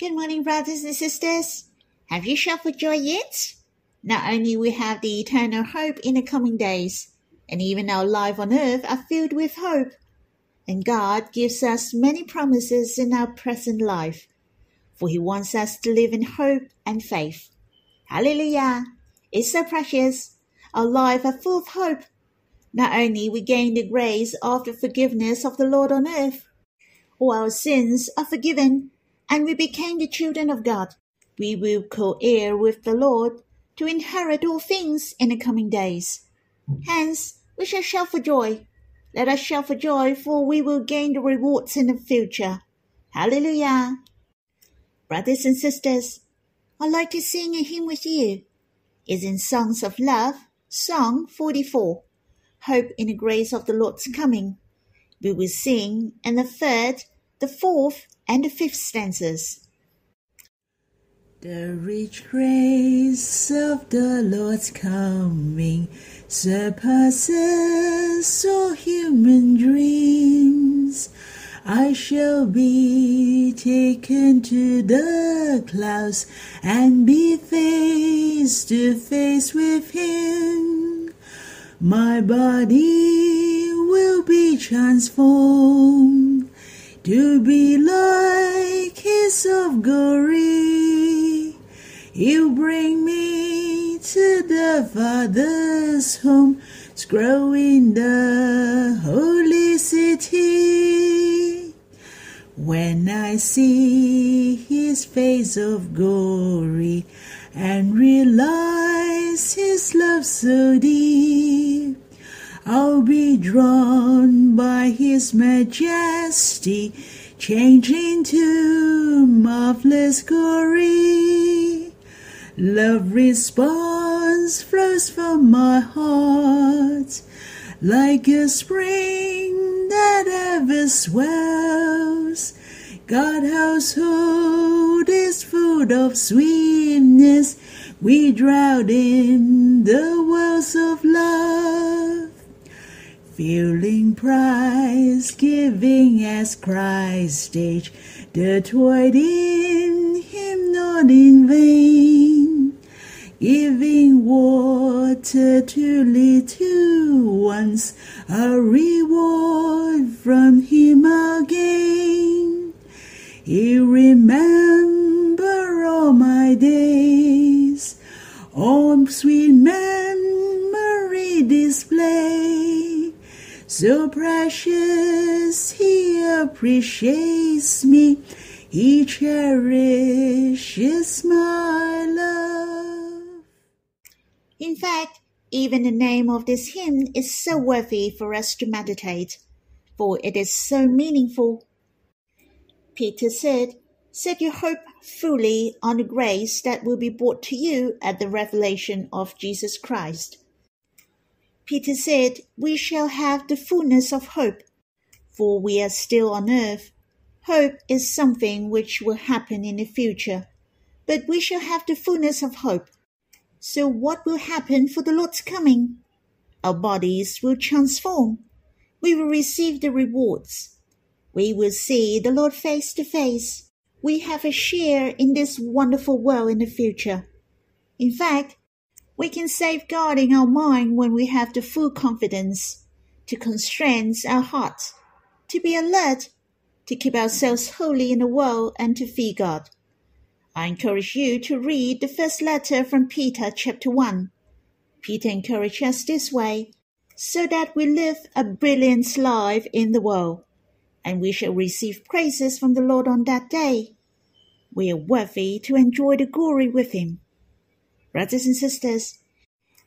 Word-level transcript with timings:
Good 0.00 0.14
morning, 0.14 0.42
brothers 0.44 0.82
and 0.82 0.96
sisters. 0.96 1.64
Have 2.06 2.24
you 2.24 2.34
shouted 2.34 2.62
for 2.62 2.70
joy 2.70 2.94
yet? 2.94 3.52
Not 4.02 4.32
only 4.32 4.56
we 4.56 4.70
have 4.70 5.02
the 5.02 5.20
eternal 5.20 5.62
hope 5.62 5.98
in 5.98 6.14
the 6.14 6.22
coming 6.22 6.56
days, 6.56 7.10
and 7.50 7.60
even 7.60 7.90
our 7.90 8.06
life 8.06 8.38
on 8.38 8.50
earth 8.50 8.82
are 8.88 9.04
filled 9.10 9.34
with 9.34 9.56
hope. 9.56 9.92
And 10.66 10.86
God 10.86 11.32
gives 11.32 11.62
us 11.62 11.92
many 11.92 12.24
promises 12.24 12.98
in 12.98 13.12
our 13.12 13.26
present 13.26 13.82
life, 13.82 14.26
for 14.94 15.06
He 15.06 15.18
wants 15.18 15.54
us 15.54 15.78
to 15.80 15.92
live 15.92 16.14
in 16.14 16.22
hope 16.22 16.62
and 16.86 17.02
faith. 17.02 17.50
Hallelujah! 18.06 18.86
It's 19.30 19.52
so 19.52 19.64
precious. 19.64 20.38
Our 20.72 20.86
life 20.86 21.26
are 21.26 21.38
full 21.38 21.58
of 21.58 21.68
hope. 21.68 22.04
Not 22.72 22.94
only 22.98 23.28
we 23.28 23.42
gain 23.42 23.74
the 23.74 23.86
grace 23.86 24.34
of 24.40 24.64
the 24.64 24.72
forgiveness 24.72 25.44
of 25.44 25.58
the 25.58 25.66
Lord 25.66 25.92
on 25.92 26.08
earth, 26.08 26.46
all 27.18 27.34
our 27.34 27.50
sins 27.50 28.08
are 28.16 28.24
forgiven, 28.24 28.92
and 29.30 29.44
we 29.44 29.54
became 29.54 29.98
the 29.98 30.08
children 30.08 30.50
of 30.50 30.64
God. 30.64 30.88
We 31.38 31.54
will 31.54 31.84
co-heir 31.84 32.56
with 32.56 32.82
the 32.82 32.94
Lord 32.94 33.40
to 33.76 33.86
inherit 33.86 34.44
all 34.44 34.58
things 34.58 35.14
in 35.18 35.28
the 35.28 35.36
coming 35.36 35.70
days. 35.70 36.22
Hence, 36.86 37.38
we 37.56 37.64
shall 37.64 37.82
shout 37.82 38.08
for 38.08 38.18
joy. 38.18 38.66
Let 39.14 39.28
us 39.28 39.40
shout 39.40 39.68
for 39.68 39.76
joy, 39.76 40.14
for 40.14 40.44
we 40.44 40.60
will 40.60 40.84
gain 40.84 41.14
the 41.14 41.20
rewards 41.20 41.76
in 41.76 41.86
the 41.86 41.96
future. 41.96 42.60
Hallelujah! 43.10 43.96
Brothers 45.08 45.44
and 45.44 45.56
sisters, 45.56 46.20
I'd 46.80 46.92
like 46.92 47.10
to 47.10 47.20
sing 47.20 47.54
a 47.54 47.62
hymn 47.62 47.86
with 47.86 48.04
you. 48.04 48.42
It's 49.06 49.24
in 49.24 49.38
Songs 49.38 49.82
of 49.82 49.98
Love, 49.98 50.34
Song 50.68 51.26
44. 51.26 52.02
Hope 52.64 52.86
in 52.98 53.06
the 53.08 53.14
grace 53.14 53.52
of 53.52 53.66
the 53.66 53.72
Lord's 53.72 54.08
coming. 54.14 54.58
We 55.22 55.32
will 55.32 55.48
sing 55.48 56.12
in 56.22 56.36
the 56.36 56.44
third, 56.44 57.04
the 57.40 57.48
fourth, 57.48 58.06
and 58.30 58.44
the 58.44 58.48
fifth 58.48 58.76
stanzas. 58.76 59.60
The 61.40 61.74
rich 61.74 62.30
grace 62.30 63.50
of 63.50 63.90
the 63.90 64.22
Lord's 64.22 64.70
coming 64.70 65.88
surpasses 66.28 67.34
all 68.48 68.74
human 68.74 69.56
dreams. 69.56 71.08
I 71.64 71.92
shall 71.92 72.46
be 72.46 73.52
taken 73.52 74.42
to 74.42 74.82
the 74.82 75.64
clouds 75.66 76.26
and 76.62 77.04
be 77.04 77.36
face 77.36 78.64
to 78.66 78.94
face 78.94 79.52
with 79.52 79.90
Him. 79.90 81.12
My 81.80 82.20
body 82.20 83.72
will 83.74 84.22
be 84.22 84.56
transformed 84.56 86.29
to 87.10 87.40
be 87.40 87.76
like 87.76 88.96
His 88.96 89.44
of 89.44 89.82
glory. 89.82 91.56
He'll 92.12 92.50
bring 92.50 93.04
me 93.04 93.98
to 93.98 94.42
the 94.46 94.88
Father's 94.94 96.18
home, 96.18 96.62
grow 97.08 97.56
the 97.94 99.00
holy 99.02 99.76
city. 99.78 101.74
When 102.56 103.08
I 103.08 103.38
see 103.38 104.54
His 104.54 105.04
face 105.04 105.56
of 105.56 105.92
glory 105.92 107.06
and 107.52 107.98
realize 107.98 109.54
His 109.54 109.96
love 109.96 110.24
so 110.24 110.78
deep. 110.78 111.99
I'll 112.72 113.02
be 113.02 113.36
drawn 113.36 114.54
by 114.54 114.90
his 114.90 115.34
majesty, 115.34 116.92
changing 117.36 118.22
to 118.22 119.26
marvelous 119.26 120.22
glory. 120.22 121.92
Love 122.56 123.12
response 123.12 124.62
flows 124.62 125.10
from 125.10 125.50
my 125.50 125.80
heart 125.80 127.22
like 127.82 128.28
a 128.28 128.48
spring 128.48 129.88
that 129.88 130.28
ever 130.28 130.88
swells. 130.88 132.54
God 133.08 133.42
household 133.42 135.08
is 135.08 135.42
full 135.42 135.92
of 135.92 136.16
sweetness. 136.16 137.56
We 138.00 138.30
drown 138.30 138.88
in 138.90 139.82
the 139.82 140.24
wells 140.24 140.76
of 140.76 141.02
love 141.02 142.29
feeling 143.32 144.14
prize, 144.14 145.30
giving 145.30 146.24
as 146.24 146.56
Christ 146.56 147.42
stage, 147.42 147.92
the 148.32 148.60
toil 148.60 149.14
in 149.14 150.22
him 150.22 150.72
not 150.72 151.10
in 151.10 151.48
vain, 151.48 152.78
giving 153.40 154.24
water 154.24 155.62
to 155.62 156.04
little 156.04 157.44
ones, 157.44 157.94
a 158.28 158.60
reward 158.60 160.10
from 160.10 160.62
him 160.62 161.04
again. 161.04 162.74
He 163.42 163.78
remember 163.78 165.84
all 165.84 166.12
my 166.12 166.54
days, 166.54 167.96
oh 168.54 169.06
sweet 169.06 169.52
memory 169.52 169.99
so 173.80 174.10
precious, 174.10 175.70
he 175.70 176.22
appreciates 176.22 177.82
me, 177.82 178.22
he 178.68 179.06
cherishes 179.06 179.64
my 181.24 182.04
love. 182.06 183.42
In 184.58 184.76
fact, 184.76 185.20
even 185.50 185.84
the 185.84 185.90
name 185.90 186.28
of 186.28 186.44
this 186.44 186.74
hymn 186.74 187.06
is 187.14 187.34
so 187.34 187.56
worthy 187.56 188.10
for 188.10 188.34
us 188.34 188.54
to 188.56 188.66
meditate, 188.66 189.38
for 189.96 190.20
it 190.22 190.36
is 190.36 190.54
so 190.54 190.86
meaningful. 190.86 191.66
Peter 192.94 193.30
said, 193.30 193.70
Set 194.12 194.42
your 194.42 194.52
hope 194.52 194.80
fully 195.02 195.74
on 195.82 195.96
the 195.96 196.04
grace 196.04 196.60
that 196.60 196.84
will 196.84 196.98
be 196.98 197.08
brought 197.08 197.42
to 197.44 197.56
you 197.56 197.96
at 198.02 198.18
the 198.18 198.28
revelation 198.28 199.08
of 199.10 199.38
Jesus 199.38 199.78
Christ. 199.78 200.36
Peter 201.70 201.94
said, 201.94 202.40
We 202.56 202.76
shall 202.76 203.06
have 203.06 203.46
the 203.46 203.56
fullness 203.56 204.12
of 204.12 204.34
hope, 204.34 204.64
for 205.30 205.60
we 205.60 205.80
are 205.80 205.88
still 205.88 206.32
on 206.32 206.50
earth. 206.50 206.90
Hope 207.42 207.74
is 207.88 208.12
something 208.12 208.70
which 208.70 209.00
will 209.00 209.14
happen 209.14 209.64
in 209.64 209.76
the 209.76 209.84
future, 209.84 210.48
but 211.06 211.28
we 211.28 211.38
shall 211.38 211.60
have 211.60 211.86
the 211.86 211.94
fullness 211.94 212.42
of 212.42 212.56
hope. 212.56 212.88
So, 213.60 213.86
what 213.86 214.26
will 214.26 214.38
happen 214.38 214.88
for 214.88 215.04
the 215.04 215.12
Lord's 215.12 215.42
coming? 215.42 215.98
Our 216.64 216.74
bodies 216.74 217.38
will 217.40 217.54
transform. 217.54 218.40
We 219.00 219.14
will 219.14 219.28
receive 219.28 219.80
the 219.80 219.92
rewards. 219.92 220.76
We 221.32 221.52
will 221.52 221.70
see 221.70 222.18
the 222.18 222.32
Lord 222.32 222.52
face 222.52 222.92
to 222.94 223.04
face. 223.04 223.70
We 224.02 224.18
have 224.18 224.44
a 224.44 224.50
share 224.50 225.14
in 225.18 225.34
this 225.34 225.56
wonderful 225.60 226.20
world 226.20 226.50
in 226.50 226.58
the 226.58 226.66
future. 226.66 227.28
In 227.96 228.10
fact, 228.10 228.56
we 229.20 229.28
can 229.28 229.46
safeguarding 229.46 230.32
our 230.32 230.46
mind 230.46 230.96
when 230.96 231.12
we 231.12 231.26
have 231.26 231.52
the 231.52 231.60
full 231.60 231.90
confidence 231.90 232.86
to 233.26 233.36
constrain 233.36 234.14
our 234.26 234.40
hearts, 234.40 234.94
to 235.46 235.60
be 235.60 235.76
alert, 235.76 236.30
to 236.86 236.96
keep 236.96 237.14
ourselves 237.14 237.72
holy 237.72 238.12
in 238.12 238.20
the 238.20 238.26
world 238.26 238.74
and 238.78 238.96
to 238.96 239.06
fear 239.06 239.34
God. 239.36 239.68
I 240.56 240.68
encourage 240.68 241.14
you 241.14 241.38
to 241.40 241.60
read 241.60 242.00
the 242.00 242.08
first 242.08 242.40
letter 242.40 242.82
from 242.82 243.08
Peter 243.08 243.50
chapter 243.54 243.90
1. 243.90 244.30
Peter 245.02 245.28
encouraged 245.28 245.82
us 245.82 246.02
this 246.02 246.32
way, 246.32 246.72
so 247.14 247.46
that 247.46 247.76
we 247.76 247.84
live 247.84 248.16
a 248.34 248.42
brilliant 248.42 249.18
life 249.18 249.66
in 249.74 249.92
the 249.92 250.00
world, 250.00 250.44
and 251.04 251.20
we 251.20 251.30
shall 251.30 251.52
receive 251.52 252.06
praises 252.06 252.58
from 252.58 252.72
the 252.72 252.80
Lord 252.80 253.06
on 253.06 253.24
that 253.24 253.50
day. 253.50 253.96
We 254.72 254.90
are 254.90 254.96
worthy 254.96 255.58
to 255.64 255.76
enjoy 255.76 256.16
the 256.16 256.24
glory 256.24 256.68
with 256.68 256.92
him. 256.92 257.20
Brothers 258.12 258.46
and 258.46 258.56
sisters, 258.56 259.18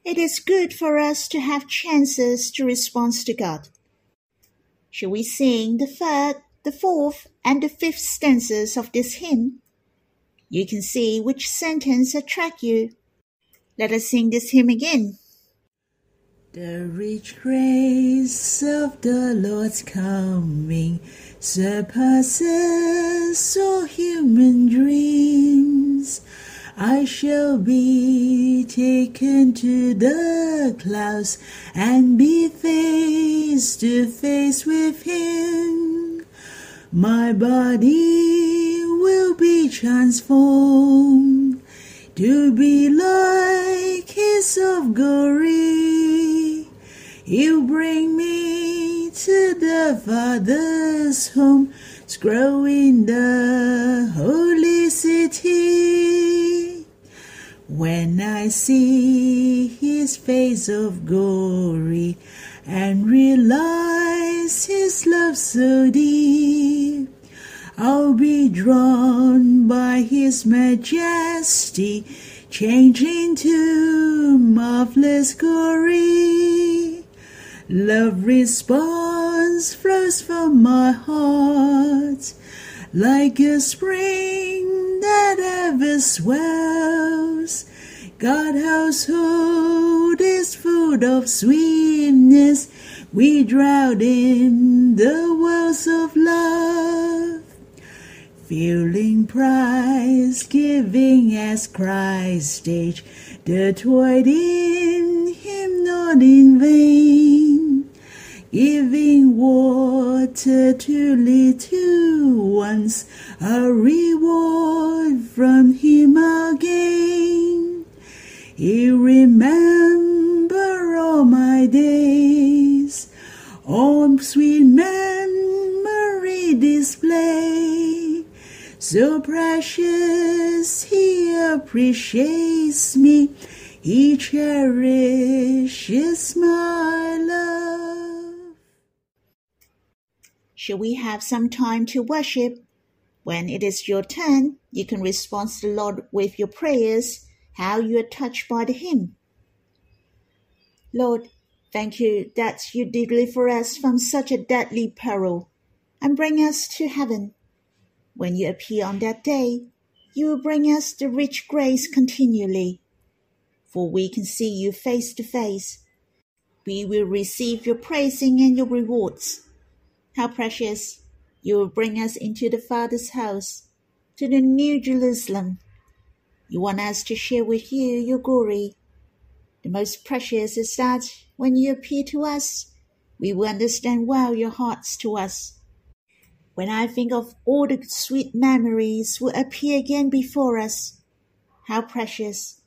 it 0.05 0.17
is 0.17 0.39
good 0.39 0.73
for 0.73 0.97
us 0.97 1.27
to 1.29 1.39
have 1.39 1.67
chances 1.67 2.51
to 2.51 2.65
respond 2.65 3.13
to 3.13 3.33
God. 3.33 3.69
Shall 4.89 5.09
we 5.09 5.23
sing 5.23 5.77
the 5.77 5.87
third, 5.87 6.35
the 6.63 6.71
fourth, 6.71 7.27
and 7.43 7.63
the 7.63 7.69
fifth 7.69 7.99
stanzas 7.99 8.77
of 8.77 8.91
this 8.91 9.15
hymn? 9.15 9.61
You 10.49 10.67
can 10.67 10.81
see 10.81 11.19
which 11.19 11.49
sentence 11.49 12.13
attract 12.13 12.63
you. 12.63 12.91
Let 13.77 13.91
us 13.91 14.05
sing 14.05 14.29
this 14.29 14.51
hymn 14.51 14.69
again. 14.69 15.17
The 16.53 16.85
rich 16.85 17.41
grace 17.41 18.61
of 18.61 19.01
the 19.01 19.33
Lord's 19.33 19.81
coming 19.81 20.99
surpasses 21.39 22.47
all 23.59 23.85
human 23.85 24.69
dreams. 24.69 26.21
I 26.77 27.05
shall 27.05 27.57
be 27.57 28.65
taken 28.65 29.53
to 29.55 29.93
the 29.93 30.75
clouds 30.79 31.37
and 31.75 32.17
be 32.17 32.49
face 32.49 33.75
to 33.77 34.07
face 34.07 34.65
with 34.65 35.03
him. 35.03 36.25
My 36.91 37.33
body 37.33 38.83
will 38.85 39.35
be 39.35 39.69
transformed 39.69 41.61
to 42.15 42.53
be 42.53 42.89
like 42.89 44.09
His 44.09 44.59
of 44.61 44.93
glory. 44.93 46.67
You 47.25 47.63
bring 47.65 48.15
me 48.15 49.09
to 49.09 49.53
the 49.55 50.01
Father's 50.05 51.29
home, 51.29 51.73
grow 52.19 52.65
in 52.65 53.05
the 53.05 54.11
holy 54.15 54.89
city. 54.89 56.85
When 57.67 58.19
I 58.43 58.49
see 58.49 59.69
His 59.69 60.17
face 60.17 60.67
of 60.67 61.05
glory 61.05 62.17
and 62.65 63.09
realize 63.09 64.65
His 64.65 65.05
love 65.05 65.37
so 65.37 65.89
deep. 65.89 67.07
I'll 67.77 68.13
be 68.13 68.49
drawn 68.49 69.69
by 69.69 70.01
his 70.01 70.45
majesty, 70.45 72.03
changing 72.49 73.37
to 73.37 74.37
marvelous 74.37 75.33
glory. 75.33 77.05
Love 77.69 78.25
response 78.25 79.73
flows 79.73 80.21
from 80.21 80.61
my 80.61 80.91
heart 80.91 82.33
like 82.93 83.39
a 83.39 83.61
spring 83.61 84.99
that 84.99 85.37
ever 85.39 86.01
swells. 86.01 87.69
God 88.23 88.55
household 88.55 90.21
is 90.21 90.55
full 90.55 91.03
of 91.03 91.27
sweetness. 91.27 92.69
We 93.11 93.43
drown 93.43 93.99
in 94.01 94.95
the 94.95 95.37
wells 95.37 95.85
of 95.87 96.15
love. 96.15 97.41
Feeling 98.45 99.27
prize, 99.27 100.43
giving 100.43 101.35
as 101.35 101.67
Christ 101.67 102.59
stage, 102.59 103.03
the 103.43 103.73
toil 103.73 104.23
in 104.25 105.33
him 105.33 105.83
not 105.83 106.21
in 106.21 106.61
vain. 106.61 107.89
Giving 108.53 109.35
water 109.35 110.71
to 110.71 111.15
little 111.17 112.53
ones, 112.55 113.05
a 113.41 113.69
reward 113.69 115.19
from 115.23 115.73
him 115.73 116.15
again. 116.15 117.22
He 118.63 118.87
remember 118.89 120.55
all 120.95 121.25
my 121.25 121.65
days, 121.65 123.09
all 123.65 124.17
sweet 124.19 124.63
memory 124.63 126.53
display. 126.53 128.23
So 128.79 129.19
precious, 129.19 130.83
he 130.83 131.35
appreciates 131.35 132.95
me. 132.95 133.35
He 133.81 134.15
cherishes 134.15 134.73
my 136.37 137.17
love. 137.19 138.55
Shall 140.55 140.77
we 140.77 140.93
have 140.93 141.21
some 141.21 141.49
time 141.49 141.85
to 141.87 142.01
worship? 142.01 142.63
When 143.23 143.49
it 143.49 143.61
is 143.61 143.89
your 143.89 144.03
turn, 144.03 144.55
you 144.71 144.85
can 144.85 145.01
respond 145.01 145.49
to 145.49 145.67
the 145.67 145.73
Lord 145.73 146.07
with 146.13 146.39
your 146.39 146.47
prayers, 146.47 147.25
how 147.53 147.79
you 147.79 147.99
are 147.99 148.03
touched 148.03 148.47
by 148.47 148.65
the 148.65 148.73
hymn. 148.73 149.15
Lord, 150.93 151.29
thank 151.71 151.99
you 151.99 152.31
that 152.35 152.73
you 152.73 152.85
deliver 152.85 153.49
us 153.49 153.77
from 153.77 153.97
such 153.97 154.31
a 154.31 154.37
deadly 154.37 154.93
peril 154.95 155.49
and 156.01 156.17
bring 156.17 156.37
us 156.37 156.67
to 156.77 156.87
heaven. 156.87 157.33
When 158.15 158.35
you 158.35 158.49
appear 158.49 158.85
on 158.85 158.99
that 158.99 159.23
day, 159.23 159.65
you 160.13 160.27
will 160.27 160.41
bring 160.41 160.65
us 160.65 160.93
the 160.93 161.09
rich 161.09 161.47
grace 161.47 161.87
continually. 161.87 162.81
For 163.65 163.89
we 163.89 164.09
can 164.09 164.25
see 164.25 164.49
you 164.49 164.71
face 164.71 165.13
to 165.15 165.23
face. 165.23 165.79
We 166.65 166.85
will 166.85 167.05
receive 167.05 167.65
your 167.65 167.75
praising 167.75 168.39
and 168.39 168.55
your 168.55 168.67
rewards. 168.67 169.41
How 170.15 170.27
precious! 170.27 171.01
You 171.41 171.57
will 171.57 171.67
bring 171.67 171.97
us 171.97 172.15
into 172.15 172.49
the 172.49 172.59
Father's 172.59 173.09
house, 173.09 173.67
to 174.17 174.29
the 174.29 174.39
New 174.39 174.79
Jerusalem. 174.79 175.57
You 176.47 176.61
want 176.61 176.79
us 176.79 177.03
to 177.03 177.15
share 177.15 177.43
with 177.43 177.71
you 177.71 177.97
your 177.97 178.19
glory. 178.19 178.75
The 179.63 179.69
most 179.69 180.05
precious 180.05 180.57
is 180.57 180.75
that 180.75 181.03
when 181.35 181.55
you 181.55 181.71
appear 181.71 182.03
to 182.05 182.23
us, 182.23 182.71
we 183.19 183.33
will 183.33 183.47
understand 183.47 184.07
well 184.07 184.35
your 184.35 184.51
hearts 184.51 184.97
to 184.97 185.17
us 185.17 185.59
when 186.55 186.69
I 186.69 186.87
think 186.87 187.11
of 187.11 187.33
all 187.45 187.67
the 187.67 187.81
sweet 187.83 188.35
memories 188.35 189.19
will 189.19 189.33
appear 189.35 189.79
again 189.79 190.09
before 190.09 190.59
us, 190.59 191.01
how 191.67 191.81
precious, 191.81 192.61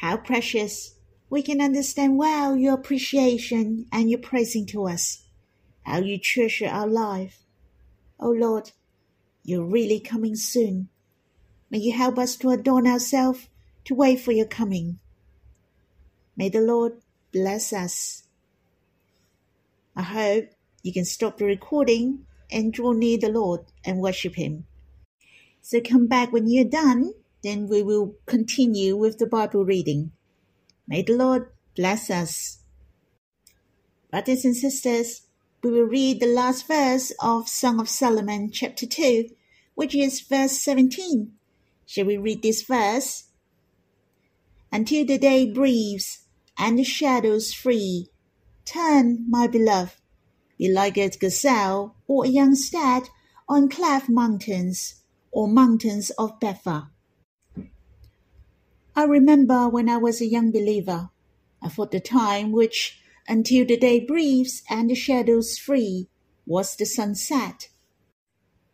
how 0.00 0.16
precious. 0.16 0.94
We 1.30 1.42
can 1.42 1.60
understand 1.60 2.16
well 2.16 2.56
your 2.56 2.74
appreciation 2.74 3.86
and 3.92 4.08
your 4.08 4.20
praising 4.20 4.66
to 4.66 4.88
us, 4.88 5.24
how 5.82 5.98
you 5.98 6.18
treasure 6.18 6.68
our 6.68 6.86
life. 6.86 7.44
Oh 8.20 8.30
Lord, 8.30 8.70
you're 9.42 9.66
really 9.66 10.00
coming 10.00 10.36
soon. 10.36 10.88
May 11.70 11.78
you 11.78 11.92
help 11.92 12.18
us 12.18 12.36
to 12.36 12.50
adorn 12.50 12.86
ourselves 12.86 13.48
to 13.84 13.94
wait 13.94 14.20
for 14.20 14.32
your 14.32 14.46
coming. 14.46 14.98
May 16.36 16.48
the 16.48 16.60
Lord 16.60 17.00
bless 17.32 17.72
us. 17.72 18.24
I 19.96 20.02
hope 20.02 20.50
you 20.82 20.92
can 20.92 21.04
stop 21.04 21.38
the 21.38 21.44
recording 21.44 22.26
and 22.50 22.72
draw 22.72 22.92
near 22.92 23.18
the 23.18 23.28
Lord 23.28 23.60
and 23.84 24.00
worship 24.00 24.36
Him. 24.36 24.66
So 25.60 25.80
come 25.80 26.06
back 26.06 26.32
when 26.32 26.48
you're 26.48 26.64
done, 26.64 27.12
then 27.42 27.68
we 27.68 27.82
will 27.82 28.14
continue 28.26 28.96
with 28.96 29.18
the 29.18 29.26
Bible 29.26 29.64
reading. 29.64 30.12
May 30.86 31.02
the 31.02 31.16
Lord 31.16 31.50
bless 31.76 32.08
us. 32.08 32.58
Brothers 34.10 34.44
and 34.44 34.56
sisters, 34.56 35.22
we 35.62 35.70
will 35.70 35.84
read 35.84 36.20
the 36.20 36.26
last 36.26 36.66
verse 36.66 37.12
of 37.20 37.48
Song 37.48 37.80
of 37.80 37.88
Solomon, 37.88 38.50
chapter 38.50 38.86
2, 38.86 39.28
which 39.74 39.94
is 39.94 40.20
verse 40.20 40.58
17. 40.58 41.37
Shall 41.88 42.04
we 42.04 42.18
read 42.18 42.42
this 42.42 42.60
verse? 42.64 43.28
Until 44.70 45.06
the 45.06 45.16
day 45.16 45.50
breathes 45.50 46.26
and 46.58 46.78
the 46.78 46.84
shadows 46.84 47.54
free, 47.54 48.10
turn, 48.66 49.24
my 49.26 49.46
beloved, 49.46 49.94
be 50.58 50.70
like 50.70 50.98
a 50.98 51.08
gazelle 51.08 51.96
or 52.06 52.26
a 52.26 52.28
young 52.28 52.54
stag 52.54 53.04
on 53.48 53.70
cleft 53.70 54.10
mountains 54.10 54.96
or 55.30 55.48
mountains 55.48 56.10
of 56.18 56.38
Bether. 56.38 56.90
I 58.94 59.04
remember 59.04 59.66
when 59.70 59.88
I 59.88 59.96
was 59.96 60.20
a 60.20 60.26
young 60.26 60.50
believer, 60.52 61.08
I 61.62 61.70
thought 61.70 61.92
the 61.92 62.00
time 62.00 62.52
which, 62.52 63.00
until 63.26 63.64
the 63.64 63.78
day 63.78 63.98
breathes 63.98 64.62
and 64.68 64.90
the 64.90 64.94
shadows 64.94 65.56
free, 65.56 66.10
was 66.44 66.76
the 66.76 66.84
sunset. 66.84 67.70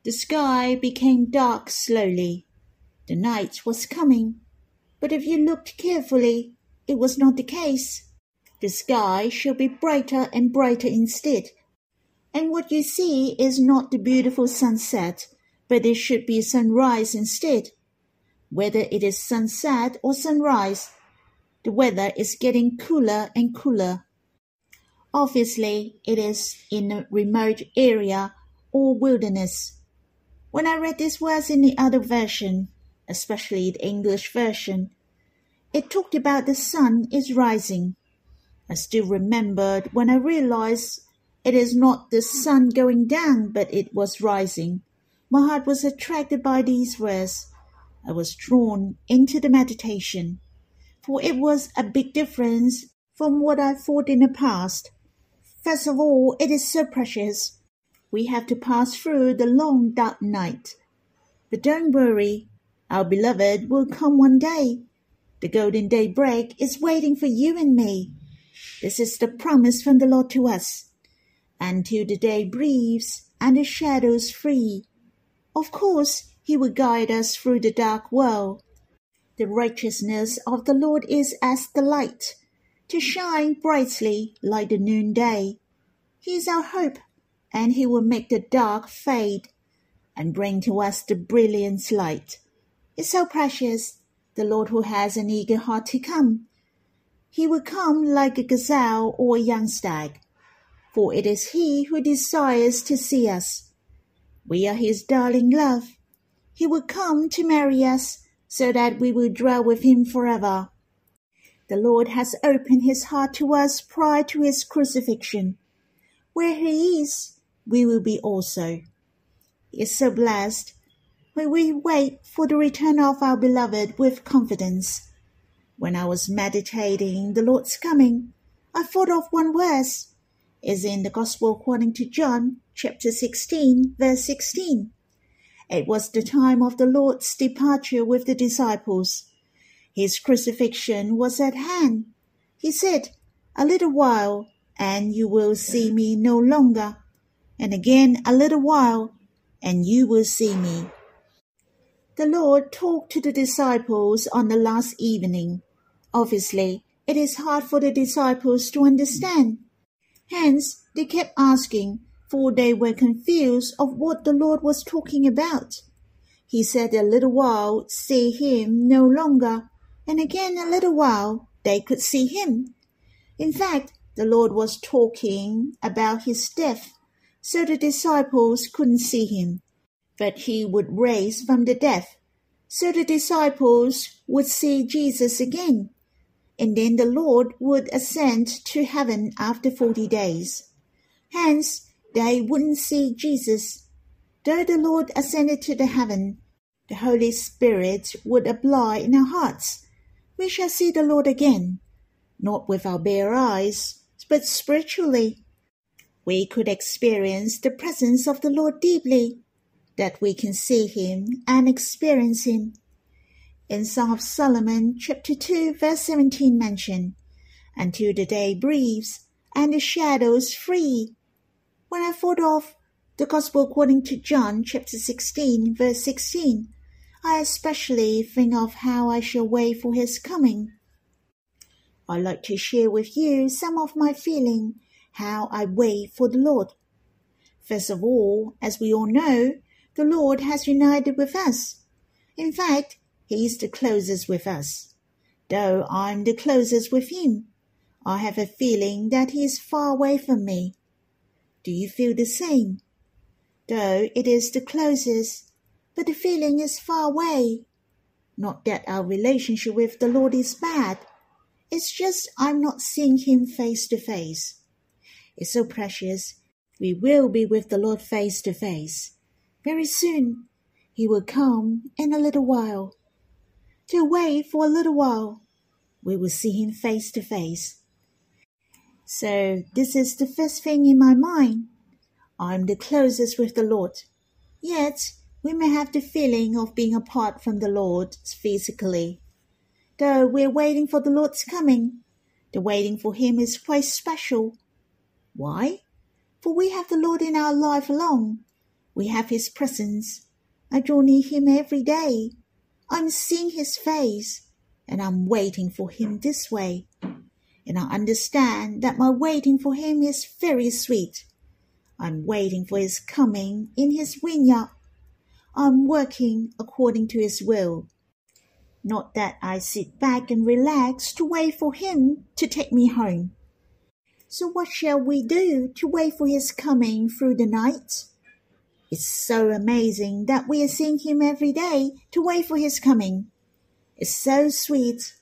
The 0.03 0.11
sky 0.11 0.75
became 0.75 1.31
dark 1.31 1.71
slowly. 1.71 2.49
The 3.07 3.17
night 3.17 3.67
was 3.67 3.87
coming, 3.87 4.41
but 5.01 5.13
if 5.13 5.27
you 5.27 5.39
looked 5.45 5.77
carefully, 5.77 6.55
it 6.87 6.99
was 6.99 7.19
not 7.19 7.37
the 7.37 7.43
case. 7.43 8.11
The 8.61 8.69
sky 8.69 9.29
should 9.29 9.59
be 9.59 9.69
brighter 9.69 10.29
and 10.33 10.53
brighter 10.53 10.89
instead 10.89 11.45
and 12.35 12.51
what 12.51 12.73
you 12.73 12.83
see 12.83 13.37
is 13.39 13.61
not 13.61 13.93
the 13.93 13.99
beautiful 13.99 14.49
sunset, 14.49 15.29
but 15.69 15.87
it 15.87 15.95
should 15.95 16.27
be 16.27 16.43
sunrise 16.43 17.15
instead. 17.15 17.69
Whether 18.51 18.81
it 18.91 19.05
is 19.05 19.23
sunset 19.23 19.99
or 20.03 20.15
sunrise, 20.15 20.91
the 21.65 21.71
weather 21.71 22.13
is 22.17 22.37
getting 22.39 22.77
cooler 22.77 23.31
and 23.37 23.55
cooler. 23.55 24.05
Obviously, 25.15 26.01
it 26.05 26.19
is 26.19 26.57
in 26.73 26.91
a 26.91 27.07
remote 27.09 27.63
area 27.77 28.35
or 28.73 28.99
wilderness. 28.99 29.79
When 30.51 30.67
I 30.67 30.77
read 30.77 30.99
this 30.99 31.19
verse 31.19 31.51
in 31.51 31.63
the 31.63 31.79
other 31.79 32.01
version, 32.01 32.69
especially 33.09 33.71
the 33.71 33.85
English 33.85 34.33
version, 34.33 34.91
it 35.73 35.91
talked 35.91 36.15
about 36.15 36.47
the 36.47 36.55
sun 36.55 37.07
is 37.11 37.33
rising. 37.33 37.97
I 38.71 38.75
still 38.75 39.07
remembered 39.07 39.93
when 39.93 40.09
I 40.09 40.17
realized 40.17 41.01
it 41.45 41.55
is 41.55 41.77
not 41.77 42.11
the 42.11 42.23
sun 42.23 42.71
going 42.71 43.07
down, 43.07 43.49
but 43.49 43.73
it 43.75 43.93
was 43.93 44.21
rising. 44.21 44.83
My 45.31 45.47
heart 45.49 45.67
was 45.67 45.85
attracted 45.85 46.43
by 46.43 46.63
these 46.63 46.99
words. 46.99 47.51
I 48.07 48.13
was 48.13 48.35
drawn 48.35 48.97
into 49.09 49.41
the 49.41 49.51
meditation, 49.51 50.41
for 51.03 51.21
it 51.23 51.37
was 51.37 51.71
a 51.77 51.83
big 51.83 52.13
difference 52.13 52.87
from 53.15 53.43
what 53.43 53.59
I 53.59 53.75
thought 53.75 54.09
in 54.09 54.21
the 54.21 54.29
past. 54.29 54.91
First 55.63 55.87
of 55.87 55.99
all, 55.99 56.37
it 56.39 56.51
is 56.51 56.71
so 56.71 56.85
precious. 56.85 57.59
We 58.11 58.27
have 58.27 58.47
to 58.47 58.57
pass 58.57 58.97
through 58.97 59.35
the 59.35 59.47
long 59.47 59.93
dark 59.93 60.23
night. 60.23 60.77
But 61.51 61.63
don't 61.63 61.93
worry, 61.93 62.49
our 62.95 63.05
beloved 63.05 63.69
will 63.69 63.87
come 63.87 64.19
one 64.19 64.39
day. 64.39 64.79
The 65.41 65.49
golden 65.49 65.89
daybreak 65.89 66.55
is 66.61 66.81
waiting 66.81 67.17
for 67.17 67.27
you 67.27 67.59
and 67.59 67.75
me. 67.75 68.13
This 68.81 69.01
is 69.01 69.19
the 69.19 69.27
promise 69.27 69.83
from 69.83 69.99
the 69.99 70.07
Lord 70.07 70.31
to 70.31 70.47
us 70.47 70.91
until 71.61 72.07
the 72.07 72.17
day 72.17 72.45
breathes 72.45 73.29
and 73.41 73.57
the 73.57 73.65
shadows 73.65 74.31
free. 74.31 74.85
Of 75.57 75.73
course, 75.73 76.31
He 76.45 76.57
will 76.57 76.71
guide 76.71 77.11
us 77.11 77.35
through 77.35 77.61
the 77.61 77.73
dark 77.73 78.13
world. 78.13 78.63
The 79.39 79.47
righteousness 79.47 80.39
of 80.47 80.65
the 80.65 80.75
Lord 80.75 81.05
is 81.09 81.37
as 81.43 81.67
the 81.75 81.83
light, 81.83 82.37
to 82.87 83.01
shine 83.01 83.55
brightly 83.55 84.37
like 84.41 84.69
the 84.69 84.79
noonday. 84.79 85.59
He 86.21 86.37
is 86.37 86.47
our 86.47 86.63
hope, 86.63 86.99
and 87.53 87.73
he 87.73 87.87
will 87.87 88.03
make 88.03 88.29
the 88.29 88.39
dark 88.39 88.87
fade 88.89 89.49
and 90.17 90.33
bring 90.33 90.61
to 90.61 90.81
us 90.81 91.03
the 91.03 91.17
brilliant 91.17 91.91
light. 91.91 92.39
It's 92.97 93.11
so 93.11 93.27
precious, 93.27 93.99
the 94.37 94.45
Lord 94.45 94.69
who 94.69 94.83
has 94.83 95.17
an 95.17 95.29
eager 95.29 95.57
heart 95.57 95.87
to 95.87 95.99
come. 95.99 96.47
He 97.29 97.47
will 97.49 97.61
come 97.61 98.05
like 98.05 98.39
a 98.39 98.45
gazelle 98.45 99.17
or 99.19 99.37
a 99.37 99.41
young 99.41 99.67
stag, 99.67 100.21
for 100.95 101.13
it 101.13 101.27
is 101.27 101.51
he 101.51 101.85
who 101.85 102.01
desires 102.01 102.83
to 102.83 102.97
see 102.97 103.29
us. 103.29 103.71
We 104.47 104.69
are 104.69 104.75
his 104.75 105.03
darling 105.03 105.51
love. 105.51 105.97
He 106.53 106.69
will 106.69 106.83
come 106.83 107.29
to 107.31 107.47
marry 107.47 107.83
us 107.83 108.19
so 108.47 108.71
that 108.71 109.01
we 109.01 109.11
will 109.11 109.33
dwell 109.33 109.65
with 109.65 109.83
him 109.83 110.05
forever. 110.05 110.69
The 111.69 111.77
Lord 111.77 112.09
has 112.09 112.37
opened 112.45 112.85
his 112.85 113.05
heart 113.05 113.35
to 113.35 113.55
us 113.55 113.81
prior 113.81 114.23
to 114.25 114.43
his 114.43 114.63
crucifixion. 114.63 115.59
Where 116.33 116.55
he 116.55 117.01
is, 117.01 117.41
we 117.67 117.85
will 117.85 118.01
be 118.01 118.21
also. 118.21 118.83
He 119.73 119.83
is 119.83 119.97
so 119.97 120.13
blessed 120.13 120.74
when 121.35 121.51
we 121.51 121.73
wait 121.73 122.25
for 122.25 122.47
the 122.47 122.57
return 122.57 123.01
of 123.01 123.21
our 123.21 123.37
beloved 123.37 123.99
with 123.99 124.25
confidence. 124.25 125.11
When 125.77 125.97
I 125.97 126.05
was 126.05 126.31
meditating 126.31 127.35
the 127.35 127.43
Lord's 127.43 127.77
coming, 127.77 128.33
I 128.73 128.85
thought 128.85 129.11
of 129.11 129.27
one 129.31 129.53
verse. 129.53 130.15
Is 130.63 130.85
in 130.85 131.03
the 131.03 131.11
Gospel 131.11 131.53
according 131.53 131.93
to 131.95 132.09
John, 132.09 132.59
chapter 132.73 133.11
16, 133.11 133.97
verse 133.99 134.25
16. 134.25 134.93
It 135.69 135.89
was 135.89 136.09
the 136.09 136.23
time 136.23 136.63
of 136.63 136.79
the 136.79 136.87
Lord's 136.87 137.35
departure 137.35 138.05
with 138.05 138.27
the 138.27 138.35
disciples. 138.35 139.25
His 139.93 140.21
crucifixion 140.21 141.17
was 141.17 141.41
at 141.41 141.55
hand. 141.55 142.07
He 142.57 142.71
said, 142.71 143.11
A 143.57 143.67
little 143.67 143.91
while, 143.91 144.49
and 144.79 145.13
you 145.13 145.27
will 145.27 145.57
see 145.57 145.93
me 145.93 146.15
no 146.15 146.39
longer. 146.39 146.97
And 147.59 147.75
again, 147.75 148.23
a 148.25 148.33
little 148.33 148.61
while, 148.61 149.15
and 149.61 149.85
you 149.85 150.07
will 150.07 150.25
see 150.25 150.55
me. 150.55 150.87
The 152.17 152.27
Lord 152.27 152.71
talked 152.71 153.11
to 153.13 153.21
the 153.21 153.33
disciples 153.33 154.29
on 154.29 154.47
the 154.47 154.57
last 154.57 154.95
evening. 155.01 155.63
Obviously, 156.13 156.85
it 157.09 157.17
is 157.17 157.37
hard 157.37 157.65
for 157.65 157.81
the 157.81 157.91
disciples 157.91 158.71
to 158.71 158.85
understand. 158.85 159.59
Hence, 160.31 160.83
they 160.95 161.07
kept 161.07 161.33
asking, 161.37 162.01
for 162.31 162.53
they 162.53 162.73
were 162.73 162.93
confused 162.93 163.75
of 163.81 163.97
what 163.97 164.23
the 164.23 164.33
Lord 164.33 164.63
was 164.63 164.85
talking 164.85 165.27
about. 165.27 165.83
He 166.47 166.63
said 166.63 166.95
a 166.95 167.03
little 167.03 167.33
while 167.33 167.87
see 167.89 168.31
him 168.31 168.87
no 168.87 169.05
longer, 169.05 169.69
and 170.07 170.21
again 170.21 170.57
a 170.57 170.71
little 170.71 170.95
while 170.95 171.49
they 171.65 171.81
could 171.81 172.01
see 172.01 172.27
him. 172.29 172.77
In 173.39 173.53
fact, 173.53 173.93
the 174.15 174.25
Lord 174.25 174.53
was 174.53 174.79
talking 174.81 175.75
about 175.83 176.23
his 176.23 176.49
death, 176.49 176.93
so 177.41 177.65
the 177.65 177.77
disciples 177.77 178.69
couldn't 178.73 179.01
see 179.01 179.27
him. 179.27 179.63
But 180.19 180.41
he 180.41 180.65
would 180.65 180.99
raise 180.99 181.43
from 181.43 181.65
the 181.65 181.75
dead, 181.75 182.07
so 182.69 182.93
the 182.93 183.05
disciples 183.05 184.09
would 184.27 184.47
see 184.47 184.87
Jesus 184.87 185.41
again. 185.41 185.91
And 186.59 186.77
then 186.77 186.97
the 186.97 187.05
Lord 187.05 187.55
would 187.59 187.89
ascend 187.93 188.47
to 188.67 188.85
heaven 188.85 189.33
after 189.39 189.71
forty 189.71 190.07
days. 190.07 190.71
Hence, 191.33 191.91
they 192.15 192.41
wouldn't 192.41 192.79
see 192.79 193.13
Jesus. 193.15 193.89
Though 194.45 194.63
the 194.63 194.79
Lord 194.79 195.11
ascended 195.17 195.63
to 195.63 195.75
the 195.75 195.87
heaven, 195.87 196.39
the 196.89 196.95
Holy 196.95 197.33
Spirit 197.33 198.15
would 198.25 198.47
abide 198.47 199.03
in 199.03 199.15
our 199.17 199.27
hearts. 199.27 199.85
We 200.37 200.49
shall 200.49 200.69
see 200.69 200.91
the 200.91 201.03
Lord 201.03 201.27
again, 201.27 201.81
not 202.39 202.69
with 202.69 202.87
our 202.87 202.99
bare 202.99 203.35
eyes, 203.35 204.03
but 204.29 204.45
spiritually. 204.45 205.39
We 206.25 206.47
could 206.47 206.69
experience 206.69 207.59
the 207.59 207.71
presence 207.71 208.29
of 208.29 208.43
the 208.43 208.51
Lord 208.51 208.81
deeply, 208.81 209.41
that 209.97 210.21
we 210.21 210.35
can 210.35 210.53
see 210.53 210.87
Him 210.87 211.27
and 211.47 211.69
experience 211.69 212.45
Him. 212.45 212.75
In 213.69 213.85
Song 213.85 214.13
of 214.13 214.21
Solomon, 214.21 214.97
chapter 214.99 215.35
2, 215.35 215.75
verse 215.75 216.01
17 216.03 216.59
mention, 216.59 217.15
Until 217.77 218.13
the 218.13 218.27
day 218.27 218.55
breathes, 218.55 219.27
and 219.55 219.73
the 219.73 219.81
shadows 219.81 220.53
free, 220.53 221.15
when 221.89 222.03
I 222.03 222.13
thought 222.13 222.41
of 222.41 222.75
the 223.17 223.27
Gospel 223.27 223.63
according 223.63 224.03
to 224.05 224.17
John 224.17 224.65
chapter 224.65 224.99
16, 224.99 225.77
verse 225.77 226.03
16, 226.03 226.69
I 227.25 227.39
especially 227.39 228.23
think 228.23 228.55
of 228.55 228.75
how 228.75 229.09
I 229.09 229.21
shall 229.21 229.49
wait 229.49 229.81
for 229.81 229.95
his 229.95 230.19
coming. 230.19 230.73
I'd 232.09 232.23
like 232.23 232.43
to 232.45 232.57
share 232.57 232.91
with 232.91 233.17
you 233.17 233.49
some 233.49 233.79
of 233.79 233.97
my 233.97 234.13
feeling 234.13 234.75
how 235.13 235.49
I 235.51 235.65
wait 235.65 236.11
for 236.11 236.29
the 236.29 236.39
Lord. 236.39 236.69
First 237.63 237.89
of 237.89 238.03
all, 238.03 238.57
as 238.61 238.79
we 238.79 238.93
all 238.93 239.07
know, 239.07 239.55
the 239.97 240.05
Lord 240.05 240.41
has 240.41 240.67
united 240.67 241.17
with 241.17 241.37
us. 241.37 241.81
In 242.37 242.53
fact, 242.53 242.97
He 243.27 243.47
is 243.47 243.59
the 243.59 243.69
closest 243.69 244.29
with 244.29 244.47
us. 244.47 244.95
Though 245.49 245.87
I'm 245.89 246.25
the 246.25 246.35
closest 246.35 246.91
with 246.91 247.11
Him, 247.11 247.47
I 248.05 248.19
have 248.19 248.39
a 248.39 248.47
feeling 248.47 249.11
that 249.11 249.31
He 249.31 249.45
is 249.45 249.59
far 249.59 249.91
away 249.91 250.19
from 250.19 250.45
me. 250.45 250.75
Do 251.63 251.71
you 251.71 251.89
feel 251.89 252.15
the 252.15 252.25
same? 252.25 252.81
Though 253.69 254.09
it 254.15 254.27
is 254.27 254.51
the 254.51 254.61
closest, 254.61 255.51
but 255.95 256.07
the 256.07 256.13
feeling 256.13 256.61
is 256.61 256.79
far 256.79 257.11
away. 257.11 257.65
Not 258.37 258.65
that 258.65 258.85
our 258.87 259.05
relationship 259.05 259.75
with 259.75 260.01
the 260.01 260.09
Lord 260.09 260.35
is 260.35 260.55
bad. 260.55 260.99
It's 261.71 261.91
just 261.91 262.29
I'm 262.39 262.61
not 262.61 262.81
seeing 262.81 263.19
Him 263.19 263.47
face 263.47 263.87
to 263.89 263.97
face. 263.97 264.61
It's 265.37 265.53
so 265.53 265.65
precious. 265.65 266.41
We 266.81 266.95
will 266.95 267.29
be 267.29 267.47
with 267.47 267.69
the 267.69 267.79
Lord 267.79 268.03
face 268.03 268.43
to 268.43 268.53
face. 268.53 269.13
Very 269.65 269.87
soon, 269.87 270.49
He 270.93 271.09
will 271.09 271.23
come 271.23 271.91
in 271.97 272.13
a 272.13 272.19
little 272.19 272.45
while. 272.45 272.95
To 273.89 274.05
wait 274.05 274.47
for 274.51 274.65
a 274.65 274.69
little 274.69 274.95
while, 274.95 275.41
we 276.03 276.17
will 276.17 276.29
see 276.29 276.53
Him 276.63 276.71
face 276.71 277.11
to 277.13 277.23
face. 277.23 277.81
So 279.07 279.63
this 279.75 279.97
is 279.97 280.17
the 280.17 280.27
first 280.27 280.63
thing 280.63 280.87
in 280.87 280.99
my 280.99 281.15
mind. 281.15 281.69
I'm 282.39 282.67
the 282.67 282.77
closest 282.77 283.39
with 283.39 283.55
the 283.55 283.63
Lord. 283.63 283.93
Yet 284.61 285.13
we 285.43 285.53
may 285.53 285.69
have 285.69 285.93
the 285.93 286.01
feeling 286.01 286.59
of 286.59 286.75
being 286.75 286.95
apart 286.95 287.43
from 287.43 287.61
the 287.61 287.69
Lord 287.69 288.17
physically. 288.25 289.21
Though 289.99 290.27
we're 290.27 290.51
waiting 290.51 290.87
for 290.87 291.01
the 291.01 291.11
Lord's 291.11 291.45
coming, 291.45 292.01
the 292.53 292.61
waiting 292.61 292.99
for 292.99 293.15
Him 293.15 293.39
is 293.39 293.59
quite 293.59 293.85
special. 293.85 294.57
Why? 295.35 295.81
For 296.43 296.55
we 296.55 296.71
have 296.71 296.89
the 296.89 296.97
Lord 296.97 297.23
in 297.23 297.37
our 297.37 297.55
life 297.55 297.89
alone. 297.89 298.41
We 298.95 299.09
have 299.09 299.29
His 299.29 299.49
presence. 299.49 300.27
I 300.71 300.81
draw 300.81 301.01
near 301.01 301.23
Him 301.23 301.49
every 301.49 301.83
day. 301.83 302.31
I'm 302.91 303.11
seeing 303.11 303.51
His 303.51 303.77
face, 303.77 304.49
and 304.87 305.03
I'm 305.03 305.27
waiting 305.27 305.71
for 305.71 305.91
Him 305.91 306.21
this 306.21 306.51
way 306.51 306.87
and 307.67 307.79
I 307.79 307.89
understand 307.89 308.83
that 308.83 308.99
my 308.99 309.11
waiting 309.11 309.59
for 309.59 309.75
him 309.75 310.03
is 310.03 310.27
very 310.41 310.71
sweet. 310.71 311.25
I'm 311.99 312.27
waiting 312.27 312.67
for 312.67 312.79
his 312.79 313.01
coming 313.01 313.71
in 313.77 313.93
his 313.93 314.17
vineyard. 314.17 314.71
I'm 315.57 315.87
working 315.87 316.53
according 316.59 317.09
to 317.09 317.21
his 317.21 317.43
will. 317.43 317.89
Not 318.83 319.15
that 319.15 319.37
I 319.41 319.61
sit 319.61 319.99
back 319.99 320.31
and 320.31 320.47
relax 320.47 321.15
to 321.15 321.25
wait 321.25 321.55
for 321.55 321.73
him 321.73 322.27
to 322.37 322.47
take 322.47 322.73
me 322.73 322.89
home. 322.89 323.33
So 324.29 324.49
what 324.49 324.69
shall 324.69 325.01
we 325.01 325.23
do 325.23 325.73
to 325.77 325.89
wait 325.89 326.15
for 326.19 326.27
his 326.27 326.53
coming 326.53 327.09
through 327.09 327.37
the 327.37 327.47
night? 327.47 328.05
It's 328.95 329.09
so 329.09 329.51
amazing 329.51 330.27
that 330.27 330.47
we 330.47 330.63
are 330.63 330.69
seeing 330.69 331.01
him 331.01 331.21
every 331.21 331.51
day 331.51 331.91
to 332.13 332.23
wait 332.23 332.47
for 332.47 332.57
his 332.57 332.79
coming. 332.79 333.27
It's 333.97 334.15
so 334.15 334.49
sweet. 334.51 335.15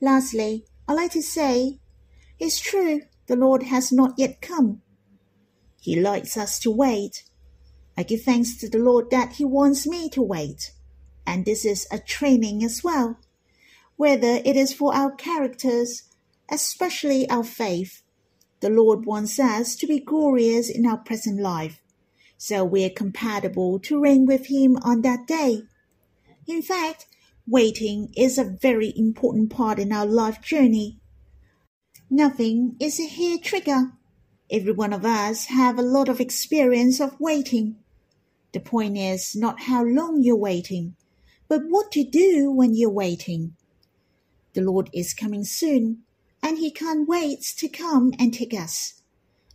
Lastly, 0.00 0.64
I 0.86 0.92
like 0.92 1.10
to 1.14 1.20
say, 1.20 1.80
it's 2.38 2.60
true, 2.60 3.00
the 3.26 3.34
Lord 3.34 3.64
has 3.64 3.90
not 3.90 4.14
yet 4.16 4.40
come. 4.40 4.80
He 5.80 6.00
likes 6.00 6.36
us 6.36 6.60
to 6.60 6.70
wait. 6.70 7.24
I 7.96 8.04
give 8.04 8.22
thanks 8.22 8.56
to 8.58 8.68
the 8.68 8.78
Lord 8.78 9.10
that 9.10 9.32
He 9.32 9.44
wants 9.44 9.84
me 9.84 10.08
to 10.10 10.22
wait. 10.22 10.70
And 11.26 11.44
this 11.44 11.64
is 11.64 11.84
a 11.90 11.98
training 11.98 12.62
as 12.62 12.84
well. 12.84 13.18
Whether 13.96 14.40
it 14.44 14.54
is 14.54 14.72
for 14.72 14.94
our 14.94 15.10
characters, 15.10 16.04
especially 16.48 17.28
our 17.28 17.42
faith, 17.42 18.02
the 18.60 18.70
Lord 18.70 19.04
wants 19.04 19.40
us 19.40 19.74
to 19.74 19.88
be 19.88 19.98
glorious 19.98 20.70
in 20.70 20.86
our 20.86 20.98
present 20.98 21.40
life, 21.40 21.82
so 22.38 22.64
we 22.64 22.86
are 22.86 22.90
compatible 22.90 23.78
to 23.80 24.00
reign 24.00 24.24
with 24.24 24.46
Him 24.46 24.78
on 24.78 25.02
that 25.02 25.26
day. 25.26 25.64
In 26.46 26.62
fact, 26.62 27.06
Waiting 27.50 28.12
is 28.14 28.36
a 28.36 28.44
very 28.44 28.92
important 28.94 29.48
part 29.48 29.78
in 29.78 29.90
our 29.90 30.04
life 30.04 30.42
journey. 30.42 30.98
Nothing 32.10 32.76
is 32.78 33.00
a 33.00 33.06
hair 33.06 33.38
trigger. 33.42 33.92
Every 34.50 34.72
one 34.72 34.92
of 34.92 35.06
us 35.06 35.46
have 35.46 35.78
a 35.78 35.82
lot 35.82 36.10
of 36.10 36.20
experience 36.20 37.00
of 37.00 37.18
waiting. 37.18 37.76
The 38.52 38.60
point 38.60 38.98
is 38.98 39.34
not 39.34 39.62
how 39.62 39.82
long 39.82 40.22
you're 40.22 40.36
waiting, 40.36 40.94
but 41.48 41.62
what 41.68 41.90
to 41.92 42.04
do 42.04 42.50
when 42.50 42.74
you're 42.74 42.90
waiting. 42.90 43.56
The 44.52 44.60
Lord 44.60 44.90
is 44.92 45.14
coming 45.14 45.44
soon, 45.44 46.02
and 46.42 46.58
He 46.58 46.70
can't 46.70 47.08
wait 47.08 47.40
to 47.56 47.68
come 47.70 48.12
and 48.18 48.34
take 48.34 48.52
us. 48.52 48.97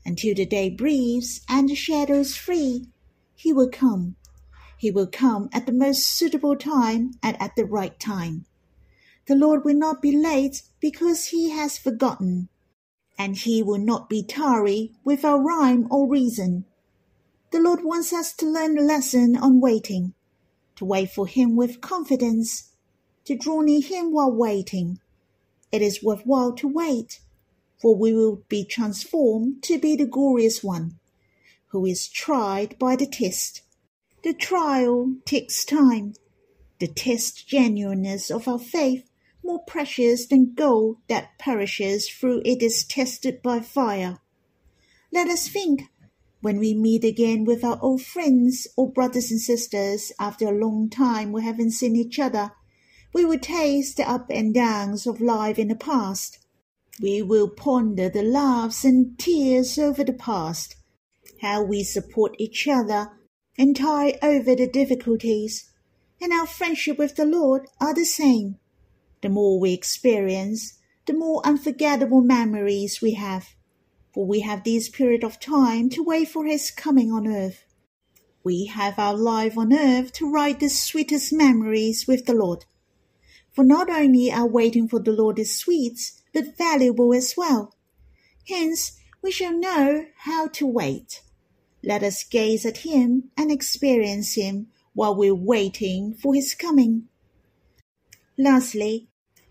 Until 0.06 0.36
the 0.36 0.46
day 0.46 0.70
breathes 0.70 1.42
and 1.48 1.70
the 1.70 1.76
shadows 1.76 2.36
free, 2.36 2.88
He 3.36 3.54
will 3.54 3.70
come. 3.70 4.16
He 4.78 4.92
will 4.92 5.08
come 5.08 5.50
at 5.54 5.66
the 5.66 5.72
most 5.72 6.06
suitable 6.06 6.56
time 6.56 7.12
and 7.24 7.42
at 7.42 7.56
the 7.56 7.66
right 7.66 8.00
time. 8.00 8.46
The 9.28 9.36
Lord 9.36 9.64
will 9.64 9.76
not 9.78 10.02
be 10.02 10.16
late 10.16 10.64
because 10.80 11.28
He 11.28 11.52
has 11.52 11.78
forgotten, 11.78 12.50
and 13.18 13.38
He 13.38 13.64
will 13.64 13.80
not 13.80 14.10
be 14.10 14.24
tarry 14.24 14.94
without 15.04 15.40
rhyme 15.40 15.88
or 15.90 16.10
reason. 16.10 16.66
The 17.52 17.60
Lord 17.60 17.84
wants 17.84 18.12
us 18.12 18.34
to 18.34 18.46
learn 18.46 18.78
a 18.78 18.82
lesson 18.82 19.38
on 19.38 19.62
waiting 19.62 20.14
to 20.76 20.86
wait 20.86 21.12
for 21.12 21.28
Him 21.28 21.56
with 21.56 21.82
confidence, 21.82 22.72
to 23.26 23.36
draw 23.36 23.62
near 23.62 23.82
Him 23.82 24.12
while 24.12 24.32
waiting. 24.32 25.00
It 25.72 25.82
is 25.82 26.04
worthwhile 26.04 26.54
to 26.54 26.68
wait, 26.68 27.20
for 27.84 27.98
we 27.98 28.14
will 28.14 28.42
be 28.48 28.64
transformed 28.64 29.62
to 29.62 29.78
be 29.78 29.94
the 29.94 30.06
glorious 30.06 30.64
one, 30.64 30.98
who 31.72 31.86
is 31.86 32.08
tried 32.08 32.80
by 32.80 32.96
the 32.96 33.06
test. 33.06 33.62
The 34.24 34.34
trial 34.34 35.18
takes 35.26 35.66
time. 35.66 36.14
The 36.80 36.88
test 36.88 37.46
genuineness 37.46 38.32
of 38.32 38.48
our 38.48 38.58
faith 38.58 39.10
more 39.44 39.66
precious 39.66 40.26
than 40.26 40.54
gold 40.54 41.00
that 41.10 41.38
perishes 41.38 42.08
through 42.08 42.42
it 42.46 42.64
is 42.64 42.86
tested 42.86 43.42
by 43.42 43.60
fire. 43.60 44.20
Let 45.12 45.28
us 45.28 45.50
think 45.50 45.90
when 46.40 46.60
we 46.60 46.74
meet 46.74 47.04
again 47.04 47.44
with 47.44 47.66
our 47.66 47.78
old 47.82 48.02
friends 48.02 48.66
or 48.78 48.94
brothers 48.94 49.30
and 49.30 49.42
sisters 49.42 50.14
after 50.18 50.48
a 50.48 50.58
long 50.58 50.90
time 50.90 51.34
we 51.34 51.44
haven't 51.44 51.72
seen 51.72 51.98
each 51.98 52.18
other, 52.18 52.52
we 53.14 53.26
will 53.26 53.40
taste 53.40 53.98
the 53.98 54.10
up 54.10 54.28
and 54.30 54.54
downs 54.54 55.06
of 55.06 55.20
life 55.20 55.60
in 55.60 55.68
the 55.68 55.76
past. 55.76 56.40
We 57.02 57.22
will 57.22 57.50
ponder 57.50 58.10
the 58.10 58.24
laughs 58.24 58.86
and 58.86 59.18
tears 59.18 59.78
over 59.78 60.04
the 60.04 60.14
past, 60.14 60.76
how 61.42 61.64
we 61.64 61.84
support 61.84 62.36
each 62.38 62.68
other 62.68 63.12
and 63.58 63.76
tie 63.76 64.18
over 64.22 64.56
the 64.56 64.68
difficulties, 64.68 65.72
and 66.22 66.32
our 66.32 66.48
friendship 66.48 66.98
with 66.98 67.16
the 67.16 67.26
Lord 67.26 67.68
are 67.82 67.94
the 67.94 68.06
same. 68.06 68.58
The 69.22 69.30
more 69.30 69.60
we 69.60 69.74
experience, 69.74 70.80
the 71.06 71.14
more 71.14 71.42
unforgettable 71.46 72.22
memories 72.22 73.02
we 73.02 73.14
have 73.14 73.56
for 74.14 74.28
we 74.28 74.42
have 74.42 74.64
this 74.64 74.90
period 74.90 75.24
of 75.24 75.40
time 75.40 75.90
to 75.90 76.04
wait 76.04 76.28
for 76.30 76.46
his 76.46 76.70
coming 76.70 77.12
on 77.12 77.28
earth. 77.28 77.66
We 78.44 78.66
have 78.66 79.00
our 79.00 79.16
life 79.16 79.58
on 79.58 79.74
earth 79.74 80.14
to 80.14 80.32
write 80.32 80.60
the 80.60 80.70
sweetest 80.70 81.34
memories 81.34 82.06
with 82.08 82.26
the 82.26 82.36
Lord. 82.36 82.66
For 83.52 83.64
not 83.64 83.90
only 83.90 84.32
our 84.32 84.48
waiting 84.48 84.88
for 84.88 85.00
the 85.00 85.12
Lord 85.12 85.40
is 85.40 85.58
sweet, 85.58 86.12
but 86.34 86.58
valuable 86.58 87.14
as 87.14 87.36
well. 87.38 87.76
Hence, 88.48 89.00
we 89.22 89.32
shall 89.32 89.58
know 89.58 90.06
how 90.18 90.48
to 90.48 90.66
wait. 90.66 91.22
Let 91.84 92.04
us 92.04 92.24
gaze 92.24 92.66
at 92.66 92.78
him 92.78 93.32
and 93.38 93.52
experience 93.52 94.34
him 94.34 94.68
while 94.94 95.16
we're 95.16 95.36
waiting 95.36 96.14
for 96.14 96.34
his 96.34 96.56
coming. 96.56 97.08
Lastly, 98.38 99.08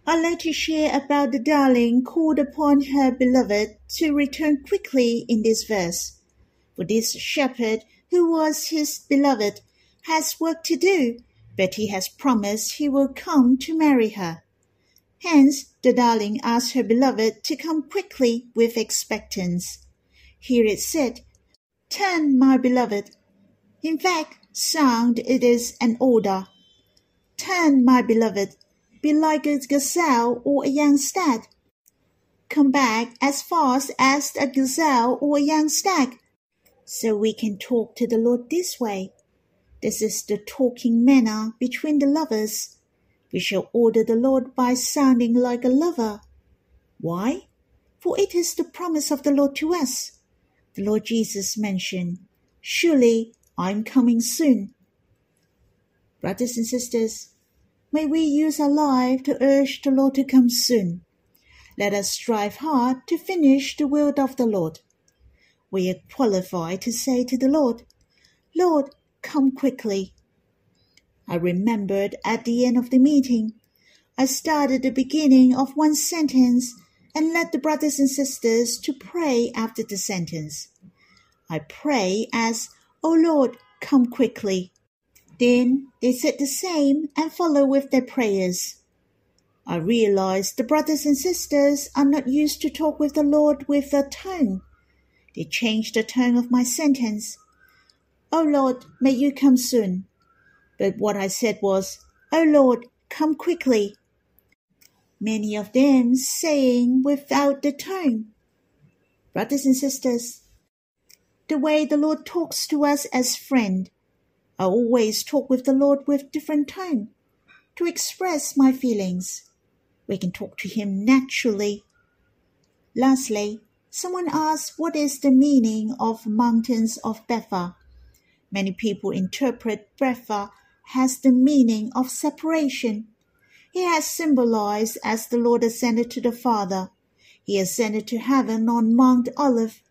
I'd 0.06 0.22
like 0.22 0.40
to 0.40 0.52
share 0.52 0.96
about 0.96 1.30
the 1.30 1.38
darling 1.38 2.02
called 2.02 2.38
upon 2.38 2.82
her 2.86 3.12
beloved 3.12 3.76
to 3.96 4.12
return 4.12 4.64
quickly 4.66 5.24
in 5.28 5.42
this 5.42 5.62
verse. 5.62 6.18
For 6.74 6.84
this 6.84 7.12
shepherd, 7.12 7.84
who 8.10 8.30
was 8.30 8.68
his 8.68 8.98
beloved, 8.98 9.60
has 10.02 10.40
work 10.40 10.64
to 10.64 10.76
do, 10.76 11.18
but 11.56 11.74
he 11.74 11.88
has 11.88 12.08
promised 12.08 12.74
he 12.74 12.88
will 12.88 13.08
come 13.08 13.56
to 13.58 13.78
marry 13.78 14.10
her. 14.10 14.42
Hence, 15.22 15.66
the 15.82 15.92
darling 15.92 16.40
asked 16.42 16.72
her 16.72 16.82
beloved 16.82 17.44
to 17.44 17.56
come 17.56 17.88
quickly 17.88 18.48
with 18.54 18.76
expectance. 18.76 19.78
Here 20.38 20.64
it 20.64 20.80
said, 20.80 21.20
Turn, 21.88 22.38
my 22.38 22.56
beloved. 22.56 23.10
In 23.82 23.98
fact, 23.98 24.38
sound 24.52 25.18
it 25.20 25.44
is 25.44 25.76
an 25.80 25.96
order. 26.00 26.46
Turn, 27.36 27.84
my 27.84 28.02
beloved 28.02 28.56
be 29.02 29.12
like 29.12 29.46
a 29.46 29.58
gazelle 29.58 30.40
or 30.44 30.64
a 30.64 30.68
young 30.68 30.96
stag. 30.96 31.42
Come 32.48 32.70
back 32.70 33.16
as 33.20 33.42
fast 33.42 33.90
as 33.98 34.32
a 34.40 34.46
gazelle 34.46 35.18
or 35.20 35.38
a 35.38 35.42
young 35.42 35.68
stag. 35.68 36.18
So 36.84 37.16
we 37.16 37.34
can 37.34 37.58
talk 37.58 37.96
to 37.96 38.06
the 38.06 38.16
Lord 38.16 38.48
this 38.48 38.78
way. 38.78 39.12
This 39.82 40.00
is 40.00 40.22
the 40.22 40.38
talking 40.38 41.04
manner 41.04 41.54
between 41.58 41.98
the 41.98 42.06
lovers. 42.06 42.78
We 43.32 43.40
shall 43.40 43.70
order 43.72 44.04
the 44.04 44.16
Lord 44.16 44.54
by 44.54 44.74
sounding 44.74 45.34
like 45.34 45.64
a 45.64 45.68
lover. 45.68 46.20
Why? 47.00 47.48
For 47.98 48.18
it 48.20 48.34
is 48.34 48.54
the 48.54 48.64
promise 48.64 49.10
of 49.10 49.22
the 49.22 49.32
Lord 49.32 49.56
to 49.56 49.72
us. 49.74 50.18
The 50.74 50.84
Lord 50.84 51.04
Jesus 51.04 51.56
mentioned, 51.56 52.18
Surely 52.60 53.34
I'm 53.56 53.84
coming 53.84 54.20
soon. 54.20 54.74
Brothers 56.20 56.56
and 56.56 56.66
sisters, 56.66 57.30
May 57.94 58.06
we 58.06 58.20
use 58.20 58.58
our 58.58 58.70
life 58.70 59.22
to 59.24 59.42
urge 59.42 59.82
the 59.82 59.90
Lord 59.90 60.14
to 60.14 60.24
come 60.24 60.48
soon. 60.48 61.04
Let 61.76 61.92
us 61.92 62.10
strive 62.10 62.56
hard 62.56 63.06
to 63.08 63.18
finish 63.18 63.76
the 63.76 63.86
will 63.86 64.14
of 64.16 64.36
the 64.36 64.46
Lord. 64.46 64.80
We 65.70 65.90
are 65.90 66.00
qualified 66.14 66.80
to 66.82 66.92
say 66.92 67.24
to 67.24 67.36
the 67.36 67.48
Lord, 67.48 67.82
Lord, 68.56 68.94
come 69.20 69.52
quickly. 69.52 70.14
I 71.32 71.36
remembered 71.36 72.16
at 72.26 72.44
the 72.44 72.66
end 72.66 72.76
of 72.76 72.90
the 72.90 72.98
meeting, 72.98 73.54
I 74.18 74.26
started 74.26 74.82
the 74.82 74.90
beginning 74.90 75.56
of 75.56 75.74
one 75.74 75.94
sentence 75.94 76.74
and 77.14 77.32
led 77.32 77.52
the 77.52 77.58
brothers 77.58 77.98
and 77.98 78.10
sisters 78.10 78.76
to 78.80 78.92
pray 78.92 79.50
after 79.56 79.82
the 79.82 79.96
sentence. 79.96 80.68
I 81.48 81.60
pray 81.60 82.26
as, 82.34 82.68
O 83.02 83.12
Lord, 83.12 83.56
come 83.80 84.04
quickly. 84.10 84.72
Then 85.38 85.88
they 86.02 86.12
said 86.12 86.34
the 86.38 86.44
same 86.44 87.08
and 87.16 87.32
followed 87.32 87.70
with 87.70 87.90
their 87.90 88.04
prayers. 88.04 88.82
I 89.66 89.76
realized 89.76 90.58
the 90.58 90.64
brothers 90.64 91.06
and 91.06 91.16
sisters 91.16 91.88
are 91.96 92.04
not 92.04 92.28
used 92.28 92.60
to 92.60 92.68
talk 92.68 93.00
with 93.00 93.14
the 93.14 93.22
Lord 93.22 93.66
with 93.66 93.94
a 93.94 94.06
tone. 94.06 94.60
They 95.34 95.44
changed 95.44 95.94
the 95.94 96.02
tone 96.02 96.36
of 96.36 96.50
my 96.50 96.62
sentence. 96.62 97.38
O 98.30 98.42
Lord, 98.42 98.84
may 99.00 99.12
you 99.12 99.32
come 99.32 99.56
soon. 99.56 100.04
But 100.82 100.96
what 100.98 101.16
I 101.16 101.28
said 101.28 101.60
was, 101.62 102.00
O 102.32 102.42
Lord, 102.42 102.86
come 103.08 103.36
quickly. 103.36 103.94
Many 105.20 105.54
of 105.54 105.70
them 105.70 106.16
saying 106.16 107.04
without 107.04 107.62
the 107.62 107.70
tone. 107.70 108.32
Brothers 109.32 109.64
and 109.64 109.76
sisters, 109.76 110.40
the 111.46 111.56
way 111.56 111.84
the 111.84 111.96
Lord 111.96 112.26
talks 112.26 112.66
to 112.66 112.84
us 112.84 113.04
as 113.12 113.36
friend 113.36 113.90
I 114.58 114.64
always 114.64 115.22
talk 115.22 115.48
with 115.48 115.66
the 115.66 115.72
Lord 115.72 116.00
with 116.08 116.32
different 116.32 116.66
tone 116.66 117.10
to 117.76 117.86
express 117.86 118.56
my 118.56 118.72
feelings. 118.72 119.48
We 120.08 120.18
can 120.18 120.32
talk 120.32 120.58
to 120.58 120.68
Him 120.68 121.04
naturally. 121.04 121.84
Lastly, 122.96 123.60
someone 123.88 124.26
asked 124.28 124.80
what 124.80 124.96
is 124.96 125.20
the 125.20 125.30
meaning 125.30 125.94
of 126.00 126.26
mountains 126.26 126.98
of 127.04 127.24
Bether. 127.28 127.76
Many 128.50 128.72
people 128.72 129.12
interpret 129.12 129.88
Bether 129.96 130.50
has 130.88 131.18
the 131.18 131.32
meaning 131.32 131.90
of 131.94 132.10
separation. 132.10 133.08
He 133.72 133.84
has 133.84 134.04
symbolized 134.04 134.98
as 135.02 135.26
the 135.26 135.38
Lord 135.38 135.64
ascended 135.64 136.10
to 136.10 136.20
the 136.20 136.32
Father. 136.32 136.90
He 137.42 137.58
ascended 137.58 138.06
to 138.08 138.18
heaven 138.18 138.68
on 138.68 138.94
Mount 138.94 139.28
Olive, 139.36 139.82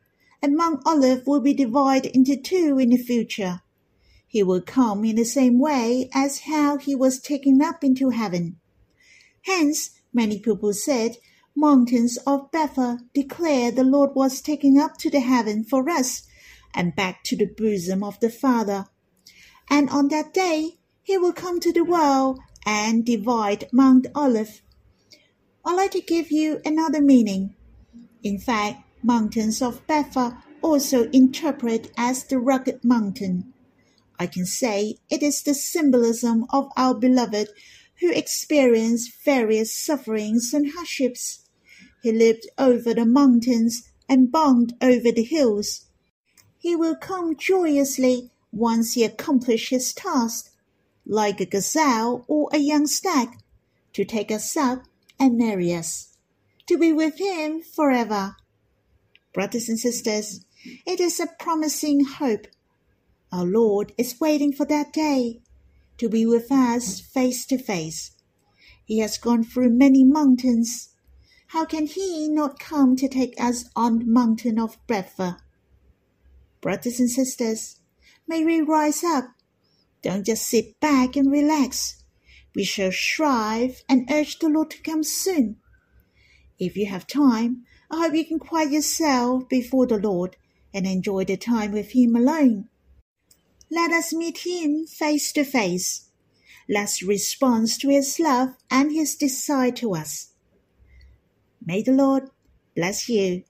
and 0.42 0.56
Mount 0.56 0.82
Olive 0.86 1.26
will 1.26 1.42
be 1.42 1.54
divided 1.54 2.16
into 2.16 2.38
two 2.38 2.78
in 2.80 2.90
the 2.90 2.98
future. 2.98 3.62
He 4.28 4.44
will 4.44 4.62
come 4.62 5.04
in 5.04 5.16
the 5.16 5.26
same 5.26 5.60
way 5.60 6.10
as 6.14 6.42
how 6.42 6.78
he 6.78 6.96
was 6.96 7.20
taken 7.20 7.62
up 7.62 7.84
into 7.84 8.12
heaven. 8.12 8.60
Hence, 9.42 9.90
many 10.14 10.40
people 10.40 10.74
said, 10.74 11.18
mountains 11.56 12.18
of 12.26 12.52
Bethel 12.52 13.00
declare 13.14 13.72
the 13.72 13.84
Lord 13.84 14.12
was 14.16 14.40
taken 14.40 14.78
up 14.78 14.98
to 14.98 15.10
the 15.10 15.20
heaven 15.20 15.64
for 15.64 15.90
us 15.90 16.24
and 16.74 16.96
back 16.96 17.24
to 17.26 17.36
the 17.36 17.46
bosom 17.46 18.04
of 18.04 18.20
the 18.20 18.30
Father. 18.30 18.88
And 19.70 19.90
on 19.90 20.08
that 20.10 20.34
day, 20.34 20.80
he 21.04 21.18
will 21.18 21.34
come 21.34 21.60
to 21.60 21.74
the 21.74 21.84
world 21.84 22.40
and 22.66 23.06
divide 23.06 23.68
Mount 23.72 24.08
Olive. 24.14 24.62
I'd 25.66 25.76
like 25.76 25.92
to 25.92 26.02
give 26.02 26.32
you 26.32 26.62
another 26.64 27.02
meaning. 27.02 27.56
In 28.24 28.38
fact, 28.38 28.84
mountains 29.04 29.62
of 29.62 29.86
Bether 29.88 30.38
also 30.62 31.10
interpret 31.10 31.92
as 31.98 32.24
the 32.24 32.40
rugged 32.40 32.84
mountain. 32.84 33.54
I 34.20 34.28
can 34.28 34.46
say 34.46 34.98
it 35.10 35.24
is 35.24 35.42
the 35.42 35.56
symbolism 35.56 36.46
of 36.52 36.70
our 36.78 36.94
beloved 36.94 37.50
who 38.00 38.12
experienced 38.12 39.24
various 39.24 39.76
sufferings 39.76 40.54
and 40.54 40.74
hardships. 40.74 41.48
He 42.04 42.12
lived 42.12 42.48
over 42.58 42.94
the 42.94 43.06
mountains 43.06 43.90
and 44.08 44.32
bound 44.32 44.76
over 44.82 45.12
the 45.12 45.24
hills. 45.24 45.86
He 46.58 46.76
will 46.76 46.96
come 46.96 47.36
joyously 47.36 48.32
once 48.52 48.94
he 48.94 49.04
accomplishes 49.04 49.70
his 49.70 49.94
task, 49.94 50.51
like 51.06 51.40
a 51.42 51.46
gazelle 51.46 52.26
or 52.28 52.50
a 52.54 52.58
young 52.58 52.88
stag, 52.88 53.30
to 53.94 54.06
take 54.06 54.32
us 54.32 54.56
up 54.56 54.84
and 55.20 55.38
marry 55.38 55.74
us, 55.74 56.18
to 56.68 56.78
be 56.78 56.94
with 56.94 57.20
him 57.20 57.62
forever. 57.62 58.36
Brothers 59.34 59.70
and 59.70 59.80
sisters, 59.80 60.46
it 60.86 61.00
is 61.00 61.20
a 61.20 61.28
promising 61.40 62.06
hope. 62.06 62.48
Our 63.32 63.46
Lord 63.46 63.94
is 63.98 64.20
waiting 64.20 64.54
for 64.54 64.66
that 64.66 64.94
day 64.94 65.42
to 65.98 66.10
be 66.10 66.26
with 66.26 66.52
us 66.52 67.00
face 67.00 67.46
to 67.46 67.58
face. 67.58 68.12
He 68.84 69.00
has 69.00 69.18
gone 69.18 69.44
through 69.44 69.70
many 69.70 70.04
mountains. 70.04 70.90
How 71.48 71.66
can 71.66 71.86
he 71.86 72.28
not 72.28 72.60
come 72.60 72.96
to 72.98 73.08
take 73.08 73.40
us 73.40 73.66
on 73.76 74.00
the 74.00 74.06
mountain 74.06 74.60
of 74.60 74.78
Bether? 74.88 75.38
Brothers 76.60 77.00
and 77.00 77.10
sisters, 77.10 77.80
may 78.28 78.44
we 78.44 78.62
rise 78.62 79.04
up. 79.04 79.26
Don't 80.02 80.26
just 80.26 80.48
sit 80.48 80.80
back 80.80 81.16
and 81.16 81.32
relax. 81.32 82.04
We 82.56 82.64
shall 82.64 82.92
strive 82.92 83.84
and 83.88 84.10
urge 84.12 84.40
the 84.40 84.50
Lord 84.50 84.72
to 84.72 84.82
come 84.82 85.04
soon. 85.04 85.58
If 86.60 86.76
you 86.76 86.88
have 86.88 87.08
time, 87.08 87.66
I 87.90 88.02
hope 88.02 88.16
you 88.16 88.26
can 88.26 88.40
quiet 88.40 88.72
yourself 88.72 89.48
before 89.48 89.88
the 89.88 89.98
Lord 89.98 90.38
and 90.74 90.86
enjoy 90.86 91.26
the 91.26 91.38
time 91.38 91.72
with 91.72 91.92
Him 91.92 92.16
alone. 92.16 92.70
Let 93.70 93.92
us 93.92 94.14
meet 94.14 94.40
Him 94.40 94.86
face 94.86 95.32
to 95.34 95.44
face. 95.44 96.10
Let's 96.68 97.04
respond 97.04 97.68
to 97.80 97.90
His 97.90 98.20
love 98.20 98.56
and 98.70 98.92
His 98.92 99.16
desire 99.16 99.72
to 99.72 99.96
us. 99.96 100.32
May 101.64 101.82
the 101.82 101.92
Lord 101.92 102.30
bless 102.76 103.08
you. 103.08 103.44